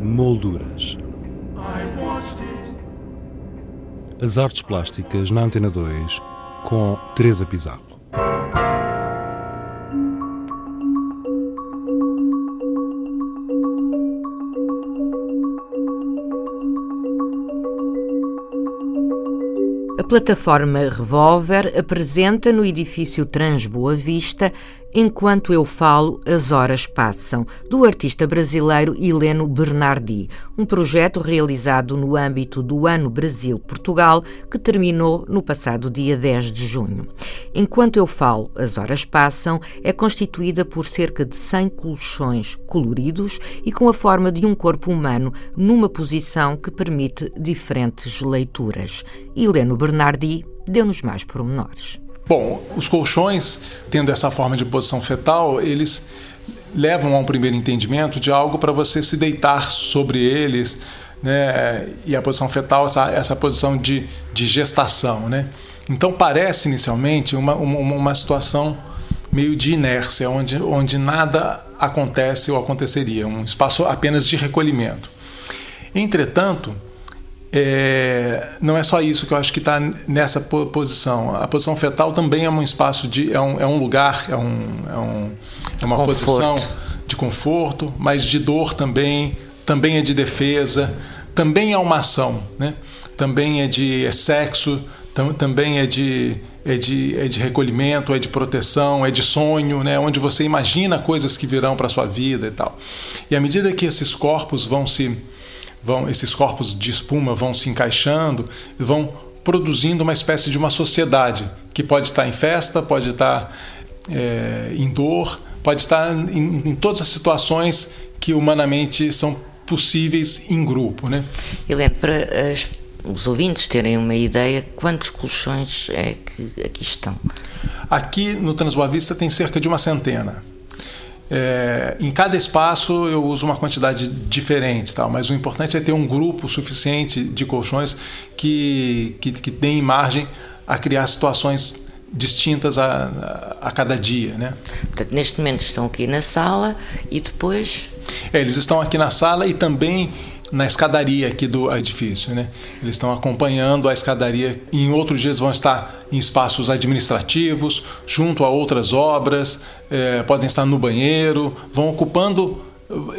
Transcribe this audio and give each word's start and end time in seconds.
Molduras. 0.00 0.96
As 4.22 4.38
artes 4.38 4.62
plásticas 4.62 5.30
na 5.30 5.42
Antena 5.42 5.68
2 5.68 6.22
com 6.64 6.96
Teresa 7.16 7.44
Pizarro. 7.44 8.00
A 19.98 20.04
plataforma 20.08 20.88
Revolver 20.88 21.74
apresenta 21.76 22.52
no 22.52 22.64
edifício 22.64 23.26
Trans 23.26 23.66
Boa 23.66 23.96
Vista 23.96 24.52
Enquanto 24.94 25.52
eu 25.52 25.64
falo, 25.64 26.20
as 26.24 26.52
horas 26.52 26.86
passam, 26.86 27.46
do 27.68 27.84
artista 27.84 28.26
brasileiro 28.26 28.96
Heleno 28.98 29.46
Bernardi, 29.46 30.28
um 30.56 30.64
projeto 30.64 31.20
realizado 31.20 31.96
no 31.96 32.16
âmbito 32.16 32.62
do 32.62 32.86
Ano 32.86 33.10
Brasil-Portugal, 33.10 34.22
que 34.50 34.58
terminou 34.58 35.26
no 35.28 35.42
passado 35.42 35.90
dia 35.90 36.16
10 36.16 36.50
de 36.50 36.66
junho. 36.66 37.06
Enquanto 37.54 37.98
eu 37.98 38.06
falo, 38.06 38.50
as 38.54 38.78
horas 38.78 39.04
passam, 39.04 39.60
é 39.82 39.92
constituída 39.92 40.64
por 40.64 40.86
cerca 40.86 41.26
de 41.26 41.36
100 41.36 41.68
colchões 41.70 42.56
coloridos 42.66 43.38
e 43.64 43.72
com 43.72 43.88
a 43.88 43.94
forma 43.94 44.32
de 44.32 44.46
um 44.46 44.54
corpo 44.54 44.90
humano 44.90 45.32
numa 45.54 45.90
posição 45.90 46.56
que 46.56 46.70
permite 46.70 47.30
diferentes 47.38 48.22
leituras. 48.22 49.04
Heleno 49.34 49.76
Bernardi 49.76 50.46
deu-nos 50.66 51.02
mais 51.02 51.22
pormenores. 51.22 52.05
Bom, 52.28 52.60
os 52.76 52.88
colchões, 52.88 53.60
tendo 53.88 54.10
essa 54.10 54.30
forma 54.30 54.56
de 54.56 54.64
posição 54.64 55.00
fetal, 55.00 55.60
eles 55.60 56.08
levam 56.74 57.14
a 57.14 57.18
um 57.18 57.24
primeiro 57.24 57.54
entendimento 57.54 58.18
de 58.18 58.30
algo 58.32 58.58
para 58.58 58.72
você 58.72 59.02
se 59.02 59.16
deitar 59.16 59.70
sobre 59.70 60.18
eles, 60.18 60.78
né? 61.22 61.88
E 62.04 62.16
a 62.16 62.20
posição 62.20 62.48
fetal, 62.48 62.86
essa, 62.86 63.10
essa 63.10 63.36
posição 63.36 63.76
de, 63.76 64.06
de 64.34 64.46
gestação, 64.46 65.28
né? 65.28 65.46
Então 65.88 66.12
parece 66.12 66.68
inicialmente 66.68 67.36
uma, 67.36 67.54
uma, 67.54 67.78
uma 67.78 68.14
situação 68.14 68.76
meio 69.30 69.54
de 69.54 69.72
inércia, 69.72 70.28
onde, 70.28 70.60
onde 70.60 70.98
nada 70.98 71.64
acontece 71.78 72.50
ou 72.50 72.58
aconteceria, 72.58 73.26
um 73.26 73.44
espaço 73.44 73.84
apenas 73.84 74.26
de 74.26 74.36
recolhimento. 74.36 75.08
Entretanto, 75.94 76.74
é, 77.58 78.48
não 78.60 78.76
é 78.76 78.82
só 78.82 79.00
isso 79.00 79.26
que 79.26 79.32
eu 79.32 79.38
acho 79.38 79.50
que 79.50 79.60
está 79.60 79.80
nessa 80.06 80.40
posição. 80.40 81.34
A 81.34 81.48
posição 81.48 81.74
fetal 81.74 82.12
também 82.12 82.44
é 82.44 82.50
um 82.50 82.62
espaço 82.62 83.08
de. 83.08 83.32
é 83.32 83.40
um, 83.40 83.58
é 83.58 83.66
um 83.66 83.78
lugar, 83.78 84.26
é, 84.28 84.36
um, 84.36 84.68
é, 84.86 84.98
um, 84.98 85.30
é 85.80 85.86
uma 85.86 85.96
conforto. 85.96 86.26
posição 86.26 86.56
de 87.06 87.16
conforto, 87.16 87.94
mas 87.98 88.24
de 88.24 88.38
dor 88.38 88.74
também, 88.74 89.38
também 89.64 89.96
é 89.96 90.02
de 90.02 90.12
defesa, 90.12 90.94
também 91.34 91.72
é 91.72 91.78
uma 91.78 91.96
ação, 91.96 92.42
né? 92.58 92.74
também 93.16 93.62
é 93.62 93.66
de 93.66 94.04
é 94.04 94.12
sexo, 94.12 94.82
tam, 95.14 95.32
também 95.32 95.78
é 95.78 95.86
de, 95.86 96.36
é, 96.62 96.76
de, 96.76 97.18
é 97.18 97.26
de 97.26 97.40
recolhimento, 97.40 98.12
é 98.12 98.18
de 98.18 98.28
proteção, 98.28 99.06
é 99.06 99.10
de 99.10 99.22
sonho, 99.22 99.82
né? 99.82 99.98
onde 99.98 100.20
você 100.20 100.44
imagina 100.44 100.98
coisas 100.98 101.38
que 101.38 101.46
virão 101.46 101.74
para 101.74 101.86
a 101.86 101.90
sua 101.90 102.04
vida 102.04 102.48
e 102.48 102.50
tal. 102.50 102.76
E 103.30 103.36
à 103.36 103.40
medida 103.40 103.72
que 103.72 103.86
esses 103.86 104.14
corpos 104.14 104.66
vão 104.66 104.86
se 104.86 105.16
vão 105.86 106.10
esses 106.10 106.34
corpos 106.34 106.76
de 106.76 106.90
espuma 106.90 107.34
vão 107.34 107.54
se 107.54 107.70
encaixando 107.70 108.44
vão 108.78 109.12
produzindo 109.46 110.02
uma 110.02 110.12
espécie 110.12 110.50
de 110.50 110.58
uma 110.58 110.70
sociedade 110.70 111.44
que 111.72 111.80
pode 111.80 112.08
estar 112.08 112.26
em 112.26 112.32
festa, 112.32 112.82
pode 112.82 113.10
estar 113.10 113.56
é, 114.10 114.72
em 114.74 114.90
dor, 114.90 115.40
pode 115.62 115.82
estar 115.82 116.12
em, 116.12 116.62
em, 116.70 116.74
todas 116.74 117.00
as 117.00 117.06
situações 117.06 117.94
que 118.18 118.34
humanamente 118.34 119.12
são 119.12 119.40
possíveis 119.64 120.50
em 120.50 120.64
grupo, 120.64 121.08
né? 121.08 121.24
Helene, 121.68 121.90
para 121.90 122.50
as, 122.50 122.66
os 123.04 123.28
ouvintes 123.28 123.68
terem 123.68 123.96
uma 123.96 124.16
ideia, 124.16 124.66
quantos 124.74 125.10
colchões 125.10 125.90
é 125.90 126.14
que 126.14 126.62
aqui 126.64 126.82
estão? 126.82 127.14
Aqui 127.88 128.32
no 128.32 128.52
Transboa 128.52 128.88
Vista 128.88 129.14
tem 129.14 129.30
cerca 129.30 129.60
de 129.60 129.68
uma 129.68 129.78
centena. 129.78 130.42
É, 131.28 131.96
em 131.98 132.10
cada 132.12 132.36
espaço 132.36 133.08
eu 133.08 133.24
uso 133.24 133.46
uma 133.46 133.56
quantidade 133.56 134.08
diferente, 134.08 134.94
tal, 134.94 135.10
mas 135.10 135.28
o 135.28 135.34
importante 135.34 135.76
é 135.76 135.80
ter 135.80 135.92
um 135.92 136.06
grupo 136.06 136.48
suficiente 136.48 137.24
de 137.24 137.44
colchões 137.44 137.96
que, 138.36 139.16
que, 139.20 139.32
que 139.32 139.50
deem 139.50 139.82
margem 139.82 140.28
a 140.66 140.78
criar 140.78 141.06
situações 141.06 141.86
distintas 142.12 142.78
a, 142.78 143.56
a, 143.60 143.68
a, 143.68 143.70
cada 143.72 143.98
dia. 143.98 144.34
Né? 144.34 144.54
Portanto, 144.88 145.12
neste 145.12 145.38
momento 145.38 145.60
estão 145.60 145.86
aqui 145.86 146.06
na 146.06 146.22
sala 146.22 146.76
e 147.10 147.20
depois. 147.20 147.90
É, 148.32 148.40
eles 148.40 148.56
estão 148.56 148.80
aqui 148.80 148.98
na 148.98 149.10
sala 149.10 149.46
e 149.46 149.54
também 149.54 150.10
na 150.52 150.66
escadaria 150.66 151.28
aqui 151.28 151.46
do 151.46 151.74
edifício. 151.74 152.34
Né? 152.34 152.48
Eles 152.82 152.96
estão 152.96 153.12
acompanhando 153.12 153.88
a 153.88 153.92
escadaria. 153.92 154.60
Em 154.72 154.92
outros 154.92 155.20
dias 155.20 155.38
vão 155.38 155.50
estar 155.50 156.04
em 156.10 156.18
espaços 156.18 156.70
administrativos, 156.70 157.82
junto 158.06 158.44
a 158.44 158.48
outras 158.48 158.92
obras, 158.92 159.60
é, 159.90 160.22
podem 160.22 160.46
estar 160.46 160.64
no 160.64 160.78
banheiro, 160.78 161.52
vão 161.74 161.88
ocupando 161.88 162.64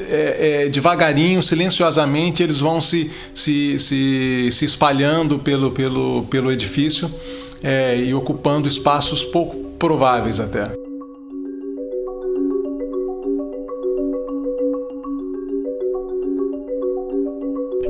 é, 0.09 0.65
é, 0.65 0.69
devagarinho, 0.69 1.43
silenciosamente, 1.43 2.41
eles 2.41 2.61
vão 2.61 2.79
se, 2.79 3.11
se, 3.33 3.77
se, 3.77 4.49
se 4.49 4.65
espalhando 4.65 5.37
pelo, 5.39 5.71
pelo, 5.71 6.23
pelo 6.29 6.51
edifício 6.51 7.11
é, 7.61 7.97
e 7.97 8.13
ocupando 8.13 8.67
espaços 8.67 9.23
pouco 9.23 9.57
prováveis 9.77 10.39
até. 10.39 10.86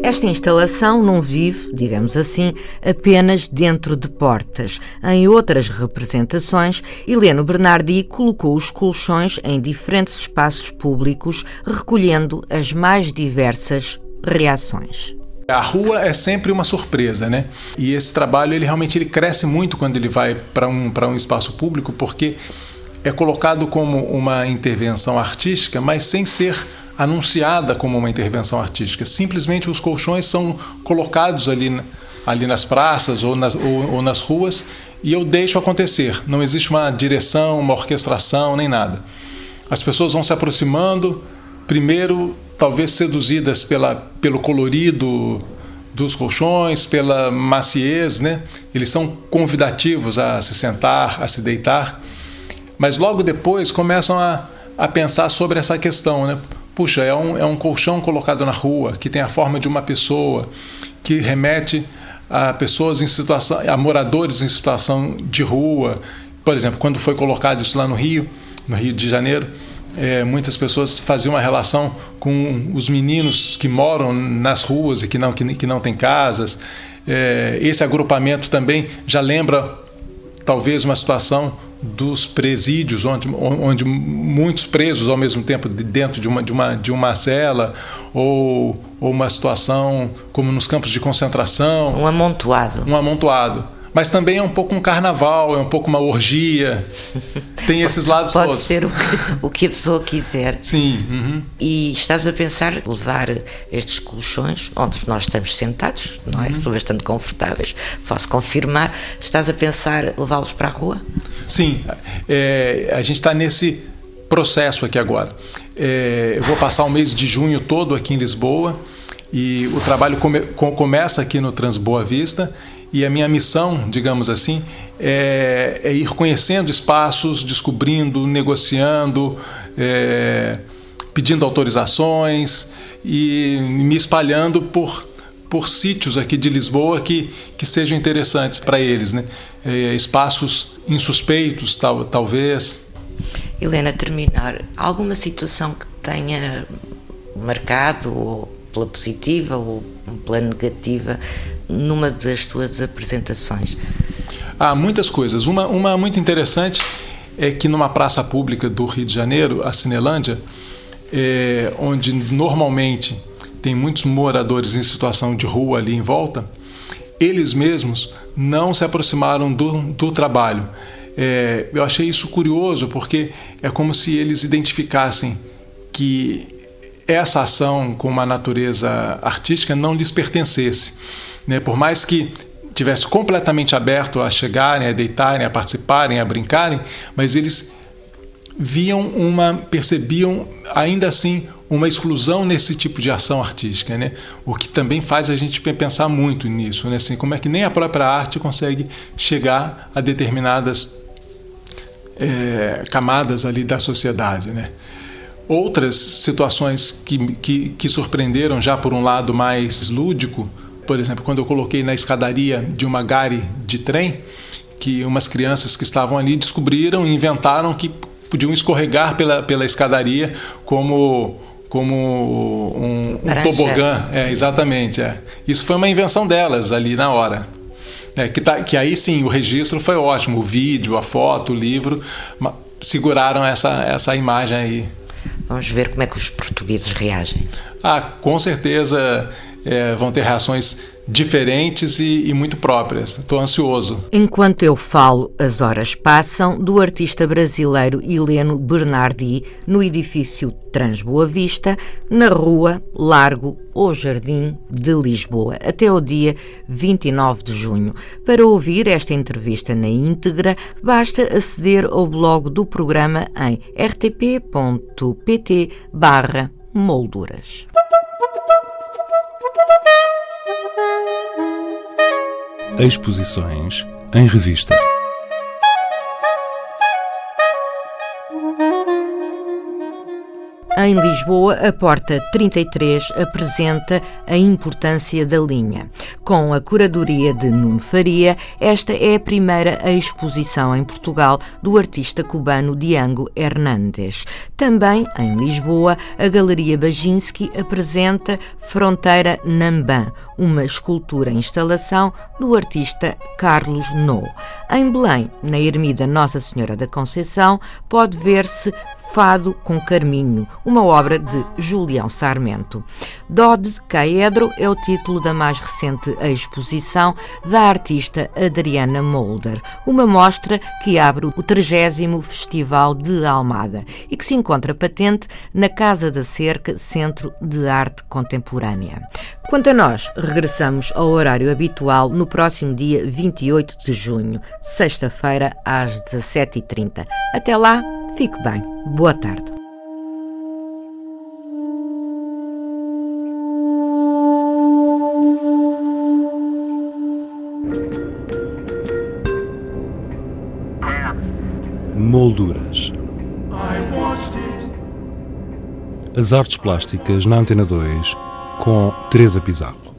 Esta 0.07 0.25
instalação 0.25 1.03
não 1.03 1.22
vive, 1.22 1.69
digamos 1.73 2.16
assim, 2.16 2.53
apenas 2.81 3.50
dentro 3.50 3.94
de 3.94 4.07
portas. 4.07 4.79
Em 5.03 5.28
outras 5.28 5.68
representações, 5.68 6.81
Heleno 7.06 7.44
Bernardi 7.44 8.03
colocou 8.03 8.56
os 8.56 8.72
colchões 8.72 9.38
em 9.44 9.59
diferentes 9.59 10.18
espaços 10.22 10.72
públicos, 10.72 11.44
recolhendo 11.66 12.41
as 12.50 12.72
mais 12.72 13.12
diversas 13.12 14.00
reações. 14.25 15.13
A 15.45 15.59
rua 15.59 16.01
é 16.01 16.13
sempre 16.13 16.53
uma 16.53 16.63
surpresa, 16.63 17.29
né? 17.29 17.44
E 17.78 17.94
esse 17.94 18.13
trabalho 18.13 18.53
ele 18.53 18.63
realmente 18.63 18.97
ele 18.97 19.07
cresce 19.07 19.45
muito 19.45 19.75
quando 19.75 19.97
ele 19.97 20.07
vai 20.07 20.35
para 20.53 20.69
um, 20.69 20.89
para 20.89 21.09
um 21.09 21.18
espaço 21.18 21.51
público, 21.57 21.91
porque 21.91 22.38
é 23.03 23.12
colocado 23.12 23.68
como 23.68 24.06
uma 24.06 24.47
intervenção 24.47 25.19
artística, 25.19 25.81
mas 25.81 26.03
sem 26.03 26.25
ser 26.25 26.66
anunciada 26.97 27.75
como 27.75 27.97
uma 27.97 28.09
intervenção 28.09 28.59
artística. 28.59 29.06
Simplesmente 29.06 29.69
os 29.69 29.80
colchões 29.80 30.25
são 30.25 30.58
colocados 30.84 31.47
ali, 31.47 31.80
ali 32.25 32.47
nas 32.47 32.63
praças 32.66 33.24
ou 33.24 33.35
nas, 33.35 33.56
ou, 33.56 33.94
ou 33.94 34.02
nas 34.02 34.19
ruas 34.19 34.66
e 35.03 35.13
eu 35.13 35.24
deixo 35.24 35.59
acontecer. 35.59 36.22
Não 36.28 36.41
existe 36.41 36.69
uma 36.69 36.90
direção, 36.90 37.59
uma 37.59 37.74
orquestração, 37.74 38.56
nem 38.56 38.68
nada. 38.68 39.03
As 39.69 39.84
pessoas 39.84 40.13
vão 40.13 40.24
se 40.24 40.34
aproximando, 40.34 41.24
primeiro, 41.68 42.36
talvez 42.57 42.91
seduzidas 42.91 43.63
pela, 43.63 43.96
pelo 44.19 44.40
colorido 44.40 45.40
dos 45.94 46.16
colchões, 46.16 46.86
pela 46.86 47.31
maciez, 47.31 48.22
né? 48.22 48.44
Eles 48.74 48.90
são 48.90 49.07
convidativos 49.30 50.18
a 50.18 50.41
se 50.41 50.56
sentar, 50.56 51.22
a 51.22 51.28
se 51.28 51.41
deitar, 51.41 52.02
mas 52.78 52.97
logo 52.97 53.24
depois 53.24 53.72
começam 53.72 54.18
a, 54.19 54.46
a 54.78 54.88
pensar 54.88 55.28
sobre 55.30 55.59
essa 55.59 55.78
questão, 55.78 56.28
né? 56.28 56.38
Puxa, 56.77 57.01
é 57.01 57.11
um, 57.11 57.35
é 57.35 57.43
um 57.43 57.55
colchão 57.55 57.99
colocado 57.99 58.45
na 58.45 58.51
rua, 58.51 58.93
que 58.99 59.09
tem 59.09 59.19
a 59.19 59.27
forma 59.27 59.59
de 59.59 59.67
uma 59.67 59.81
pessoa, 59.81 60.47
que 61.01 61.17
remete 61.17 61.83
a 62.29 62.53
pessoas 62.53 63.01
em 63.01 63.07
situação, 63.07 63.67
a 63.67 63.75
moradores 63.75 64.43
em 64.43 64.47
situação 64.47 65.17
de 65.19 65.41
rua. 65.41 65.95
Por 66.45 66.55
exemplo, 66.55 66.77
quando 66.77 66.99
foi 66.99 67.15
colocado 67.15 67.63
isso 67.63 67.79
lá 67.79 67.88
no 67.88 67.95
Rio, 67.95 68.29
no 68.67 68.75
Rio 68.75 68.93
de 68.93 69.09
Janeiro, 69.09 69.47
é, 69.97 70.23
muitas 70.23 70.55
pessoas 70.55 71.00
faziam 71.00 71.33
uma 71.33 71.41
relação 71.41 71.95
com 72.19 72.69
os 72.75 72.89
meninos 72.89 73.57
que 73.57 73.68
moram 73.68 74.13
nas 74.13 74.62
ruas 74.62 75.01
e 75.01 75.07
que 75.07 75.18
não, 75.18 75.33
que, 75.33 75.56
que 75.56 75.65
não 75.65 75.80
têm 75.80 75.95
casas. 75.95 76.59
É, 77.07 77.57
esse 77.59 77.83
agrupamento 77.83 78.51
também 78.51 78.88
já 79.07 79.19
lembra 79.19 79.73
talvez 80.45 80.85
uma 80.85 80.95
situação 80.95 81.57
dos 81.81 82.25
presídios, 82.25 83.06
onde, 83.06 83.27
onde 83.29 83.85
muitos 83.85 84.65
presos 84.65 85.07
ao 85.07 85.18
mesmo 85.18 85.44
tempo 85.44 85.69
dentro 85.69 86.19
de 86.19 86.27
uma, 86.27 86.41
de 86.41 86.51
uma, 86.51 86.75
de 86.75 86.91
uma 86.91 87.15
cela, 87.15 87.74
ou, 88.13 88.83
ou 89.00 89.12
uma 89.12 89.29
situação 89.29 90.09
como 90.31 90.51
nos 90.51 90.68
campos 90.68 90.89
de 90.89 91.00
concentração. 91.00 91.94
Um 92.00 92.07
amontoado. 92.07 92.83
Um 92.88 92.95
amontoado 92.95 93.77
mas 93.97 94.12
também 94.12 94.38
é 94.38 94.44
um 94.44 94.50
pouco 94.50 94.75
um 94.75 94.79
carnaval, 94.79 95.56
é 95.56 95.57
um 95.57 95.68
pouco 95.69 95.88
uma 95.88 96.00
orgia. 96.00 96.85
Tem 97.65 97.81
esses 97.81 98.06
lados 98.06 98.31
Pode 98.31 98.50
todos. 98.50 98.59
ser 98.59 98.85
o 98.85 98.91
que, 98.91 99.38
o 99.41 99.50
que, 99.50 99.65
a 99.65 99.69
pessoa 99.69 100.00
quiser. 100.03 100.59
Sim. 100.62 101.00
Uhum. 101.09 101.44
E 101.59 101.94
estás 101.94 102.27
a 102.27 102.31
pensar 102.31 102.73
levar 102.85 103.30
estes 103.71 103.97
colchões, 103.97 104.69
onde 104.75 105.00
nós 105.07 105.23
estamos 105.23 105.56
sentados, 105.56 106.19
não 106.31 106.44
é? 106.44 106.50
Uhum. 106.50 106.56
São 106.56 106.71
bastante 106.71 107.03
confortáveis, 107.03 107.75
posso 108.07 108.30
confirmar. 108.30 108.94
Estás 109.19 109.50
a 109.50 109.53
pensar 109.53 110.13
levá-los 110.15 110.51
para 110.51 110.68
a 110.68 110.71
rua? 110.71 111.01
Sim. 111.47 111.79
É, 112.27 112.89
a 112.91 113.01
gente 113.01 113.15
está 113.15 113.33
nesse 113.33 113.83
processo 114.27 114.85
aqui 114.85 114.99
agora. 114.99 115.31
É, 115.75 116.35
eu 116.38 116.44
vou 116.44 116.57
passar 116.57 116.83
o 116.83 116.89
mês 116.89 117.15
de 117.15 117.25
junho 117.25 117.59
todo 117.59 117.95
aqui 117.95 118.13
em 118.13 118.17
Lisboa 118.17 118.77
e 119.31 119.67
o 119.73 119.79
trabalho 119.79 120.17
come, 120.17 120.41
começa 120.41 121.21
aqui 121.21 121.39
no 121.39 121.51
Transboa 121.51 122.03
Vista 122.03 122.53
e 122.91 123.05
a 123.05 123.09
minha 123.09 123.27
missão, 123.27 123.89
digamos 123.89 124.29
assim, 124.29 124.63
é, 124.99 125.81
é 125.83 125.94
ir 125.94 126.09
conhecendo 126.09 126.71
espaços, 126.71 127.44
descobrindo, 127.44 128.25
negociando, 128.25 129.38
é, 129.77 130.59
pedindo 131.13 131.44
autorizações 131.45 132.69
e 133.03 133.57
me 133.61 133.95
espalhando 133.95 134.61
por 134.61 135.05
por 135.49 135.69
sítios 135.69 136.17
aqui 136.17 136.38
de 136.38 136.49
Lisboa 136.49 137.01
que, 137.01 137.33
que 137.57 137.65
sejam 137.65 137.97
interessantes 137.97 138.59
para 138.59 138.79
eles, 138.79 139.13
né? 139.13 139.25
É, 139.65 139.94
espaços 139.94 140.77
insuspeitos, 140.88 141.75
tal, 141.75 142.03
talvez. 142.05 142.88
Helena, 143.59 143.91
terminar, 143.91 144.61
alguma 144.75 145.15
situação 145.15 145.73
que 145.73 145.85
tenha 146.01 146.65
marcado, 147.35 148.15
ou 148.15 148.57
pela 148.71 148.85
positiva 148.85 149.57
ou 149.57 149.83
pela 150.25 150.39
negativa, 150.41 151.19
numa 151.67 152.11
das 152.11 152.45
tuas 152.45 152.81
apresentações? 152.81 153.77
Há 154.59 154.75
muitas 154.75 155.09
coisas. 155.09 155.47
Uma, 155.47 155.67
uma 155.67 155.97
muito 155.97 156.19
interessante 156.19 156.81
é 157.38 157.51
que 157.51 157.67
numa 157.67 157.89
praça 157.89 158.23
pública 158.23 158.69
do 158.69 158.85
Rio 158.85 159.05
de 159.05 159.13
Janeiro, 159.13 159.65
a 159.65 159.71
Cinelândia, 159.71 160.39
é, 161.11 161.73
onde 161.79 162.11
normalmente 162.13 163.15
tem 163.68 163.75
muitos 163.75 164.06
moradores 164.06 164.75
em 164.75 164.81
situação 164.81 165.36
de 165.36 165.46
rua 165.46 165.80
ali 165.80 165.94
em 165.94 166.02
volta, 166.02 166.50
eles 167.19 167.54
mesmos 167.54 168.14
não 168.34 168.74
se 168.74 168.86
aproximaram 168.86 169.52
do, 169.52 169.81
do 169.92 170.10
trabalho. 170.10 170.69
É, 171.18 171.68
eu 171.74 171.84
achei 171.84 172.08
isso 172.08 172.30
curioso 172.30 172.88
porque 172.88 173.34
é 173.62 173.69
como 173.69 173.94
se 173.94 174.16
eles 174.16 174.46
identificassem 174.46 175.38
que 175.92 176.48
essa 177.06 177.42
ação 177.42 177.94
com 177.94 178.08
uma 178.08 178.25
natureza 178.25 179.19
artística 179.22 179.75
não 179.75 179.94
lhes 179.94 180.12
pertencesse. 180.12 180.94
Né? 181.46 181.60
Por 181.60 181.75
mais 181.75 182.06
que 182.06 182.31
tivesse 182.74 183.06
completamente 183.06 183.75
aberto 183.75 184.22
a 184.22 184.30
chegarem, 184.30 184.88
a 184.88 184.94
deitarem, 184.94 185.46
a 185.46 185.50
participarem, 185.50 186.22
a 186.22 186.24
brincarem, 186.24 186.80
mas 187.18 187.36
eles 187.36 187.74
viam 188.58 189.02
uma, 189.02 189.56
percebiam 189.69 190.48
ainda 190.74 191.10
assim 191.10 191.50
uma 191.69 191.88
exclusão 191.88 192.46
nesse 192.46 192.75
tipo 192.75 193.02
de 193.02 193.12
ação 193.12 193.42
artística, 193.42 193.98
né? 193.98 194.14
O 194.46 194.56
que 194.56 194.68
também 194.69 195.02
faz 195.02 195.30
a 195.30 195.36
gente 195.36 195.60
pensar 195.60 196.08
muito 196.08 196.48
nisso, 196.48 196.90
né? 196.90 196.96
Assim, 196.96 197.18
como 197.18 197.36
é 197.36 197.40
que 197.40 197.50
nem 197.50 197.64
a 197.64 197.69
própria 197.69 198.06
arte 198.06 198.40
consegue 198.40 198.88
chegar 199.18 199.92
a 199.94 200.00
determinadas 200.00 200.96
é, 202.19 202.86
camadas 202.90 203.46
ali 203.46 203.64
da 203.64 203.80
sociedade, 203.80 204.52
né? 204.52 204.72
Outras 205.48 205.96
situações 205.96 207.04
que, 207.06 207.18
que, 207.36 207.69
que 207.69 207.90
surpreenderam 207.90 208.60
já 208.62 208.75
por 208.75 208.94
um 208.94 209.04
lado 209.04 209.34
mais 209.34 209.90
lúdico, 209.90 210.50
por 210.86 211.00
exemplo, 211.00 211.24
quando 211.24 211.40
eu 211.40 211.46
coloquei 211.46 211.84
na 211.84 211.94
escadaria 211.94 212.66
de 212.75 212.86
uma 212.86 213.04
gare 213.04 213.44
de 213.66 213.80
trem, 213.80 214.22
que 214.80 215.04
umas 215.04 215.28
crianças 215.28 215.75
que 215.75 215.84
estavam 215.84 216.18
ali 216.18 216.38
descobriram 216.38 217.06
e 217.06 217.14
inventaram 217.14 217.74
que 217.74 217.92
podiam 218.30 218.54
escorregar 218.54 219.16
pela, 219.16 219.42
pela 219.42 219.66
escadaria 219.66 220.34
como 220.66 221.38
como 221.69 221.96
um, 222.75 223.19
um 223.24 223.44
tobogã. 223.44 224.06
É, 224.12 224.31
exatamente. 224.31 225.02
É. 225.02 225.18
Isso 225.48 225.66
foi 225.66 225.75
uma 225.75 225.90
invenção 225.90 226.25
delas 226.25 226.72
ali 226.72 226.96
na 226.96 227.12
hora. 227.12 227.48
É, 228.16 228.28
que, 228.28 228.42
tá, 228.42 228.64
que 228.64 228.75
aí 228.75 228.96
sim 228.96 229.24
o 229.24 229.28
registro 229.28 229.80
foi 229.80 229.96
ótimo, 229.96 230.40
o 230.40 230.42
vídeo, 230.42 230.98
a 230.98 231.04
foto, 231.04 231.54
o 231.54 231.56
livro 231.56 232.02
seguraram 232.81 233.46
essa, 233.46 233.84
essa 233.84 234.16
imagem 234.16 234.58
aí. 234.58 234.90
Vamos 235.48 235.68
ver 235.69 235.90
como 235.90 236.04
é 236.04 236.08
que 236.08 236.18
os 236.18 236.30
portugueses 236.30 236.92
reagem. 236.92 237.48
Ah, 237.84 238.02
com 238.02 238.38
certeza 238.40 239.30
é, 239.66 239.94
vão 239.96 240.12
ter 240.12 240.24
reações 240.24 240.80
diferentes 241.07 242.00
e, 242.00 242.27
e 242.27 242.33
muito 242.33 242.57
próprias. 242.57 243.18
Estou 243.18 243.39
ansioso. 243.39 244.04
Enquanto 244.12 244.63
eu 244.63 244.75
falo, 244.75 245.31
as 245.39 245.62
horas 245.62 245.95
passam, 245.95 246.59
do 246.59 246.81
artista 246.81 247.25
brasileiro 247.25 248.01
Heleno 248.04 248.57
Bernardi, 248.57 249.44
no 249.65 249.81
edifício 249.81 250.51
Trans 250.71 251.01
Boa 251.01 251.25
Vista, 251.25 251.77
na 252.09 252.27
rua 252.27 252.83
Largo 252.94 253.57
ou 253.74 253.94
Jardim 253.94 254.57
de 254.69 254.94
Lisboa, 254.94 255.56
até 255.56 255.92
o 255.92 256.01
dia 256.01 256.36
29 256.68 257.44
de 257.44 257.54
junho. 257.54 257.94
Para 258.25 258.45
ouvir 258.45 258.88
esta 258.88 259.13
entrevista 259.13 259.74
na 259.74 259.88
íntegra, 259.88 260.56
basta 260.83 261.24
aceder 261.36 261.86
ao 261.86 262.06
blog 262.07 262.50
do 262.50 262.65
programa 262.65 263.27
em 263.39 263.59
rtp.pt 263.77 265.69
barra 265.94 266.51
molduras. 266.74 267.68
Exposições 272.79 273.88
em 274.13 274.27
revista. 274.27 274.77
Em 280.79 280.94
Lisboa, 280.94 281.56
a 281.56 281.74
Porta 281.74 282.21
33 282.31 283.12
apresenta 283.13 284.00
a 284.27 284.38
importância 284.38 285.25
da 285.25 285.39
linha. 285.39 285.89
Com 286.24 286.53
a 286.53 286.62
curadoria 286.62 287.33
de 287.33 287.50
Nuno 287.50 287.79
Faria, 287.79 288.38
esta 288.59 288.94
é 288.94 289.15
a 289.15 289.19
primeira 289.19 289.91
exposição 289.91 290.75
em 290.75 290.83
Portugal 290.83 291.39
do 291.63 291.79
artista 291.79 292.24
cubano 292.24 292.75
Diango 292.75 293.27
Hernández. 293.35 294.24
Também 294.56 295.07
em 295.18 295.35
Lisboa, 295.35 295.97
a 296.15 296.27
Galeria 296.27 296.77
Baginski 296.77 297.50
apresenta 297.59 298.38
Fronteira 298.59 299.39
Nambã, 299.44 300.12
uma 300.38 300.63
escultura-instalação 300.63 302.13
do 302.39 302.56
artista 302.56 303.18
Carlos 303.39 303.89
No. 303.95 304.21
Em 304.69 304.91
Belém, 304.91 305.31
na 305.41 305.59
Ermida 305.59 306.06
Nossa 306.06 306.39
Senhora 306.39 306.75
da 306.75 306.85
Conceição, 306.85 307.59
pode 307.89 308.15
ver-se 308.15 308.71
Fado 309.13 309.54
com 309.63 309.80
Carminho, 309.80 310.48
uma 310.65 310.83
obra 310.83 311.18
de 311.18 311.45
Julião 311.57 312.07
Sarmento. 312.07 312.83
Dode 313.27 313.81
Caedro 313.88 314.51
é 314.57 314.69
o 314.69 314.75
título 314.75 315.21
da 315.21 315.33
mais 315.33 315.59
recente 315.59 316.15
exposição 316.21 317.15
da 317.45 317.62
artista 317.62 318.30
Adriana 318.36 319.01
Molder, 319.01 319.62
uma 319.86 320.06
mostra 320.06 320.59
que 320.83 321.00
abre 321.00 321.25
o 321.25 321.31
30 321.31 322.21
Festival 322.21 322.94
de 322.94 323.25
Almada 323.25 323.83
e 324.09 324.15
que 324.15 324.25
se 324.25 324.36
encontra 324.36 324.75
patente 324.75 325.27
na 325.54 325.69
Casa 325.69 326.12
da 326.12 326.24
Cerca, 326.24 326.78
Centro 326.78 327.33
de 327.42 327.68
Arte 327.68 328.04
Contemporânea. 328.04 329.02
Quanto 329.49 329.69
a 329.69 329.73
nós, 329.73 330.11
regressamos 330.16 330.92
ao 330.94 331.07
horário 331.07 331.52
habitual 331.52 332.09
no 332.09 332.28
próximo 332.28 332.76
dia 332.76 333.06
28 333.06 333.78
de 333.83 333.94
junho, 333.94 334.42
sexta-feira, 334.61 335.56
às 335.66 336.02
17h30. 336.02 337.06
Até 337.33 337.56
lá, 337.56 337.81
fique 338.18 338.42
bem. 338.42 338.64
Boa 338.95 339.14
tarde. 339.14 339.54
Molduras. 351.95 352.92
As 356.18 356.33
artes 356.33 356.57
plásticas 356.57 357.28
na 357.28 357.36
Antena 357.36 357.64
2 357.64 358.18
com 358.59 358.92
Teresa 359.12 359.40
Pizarro. 359.40 359.96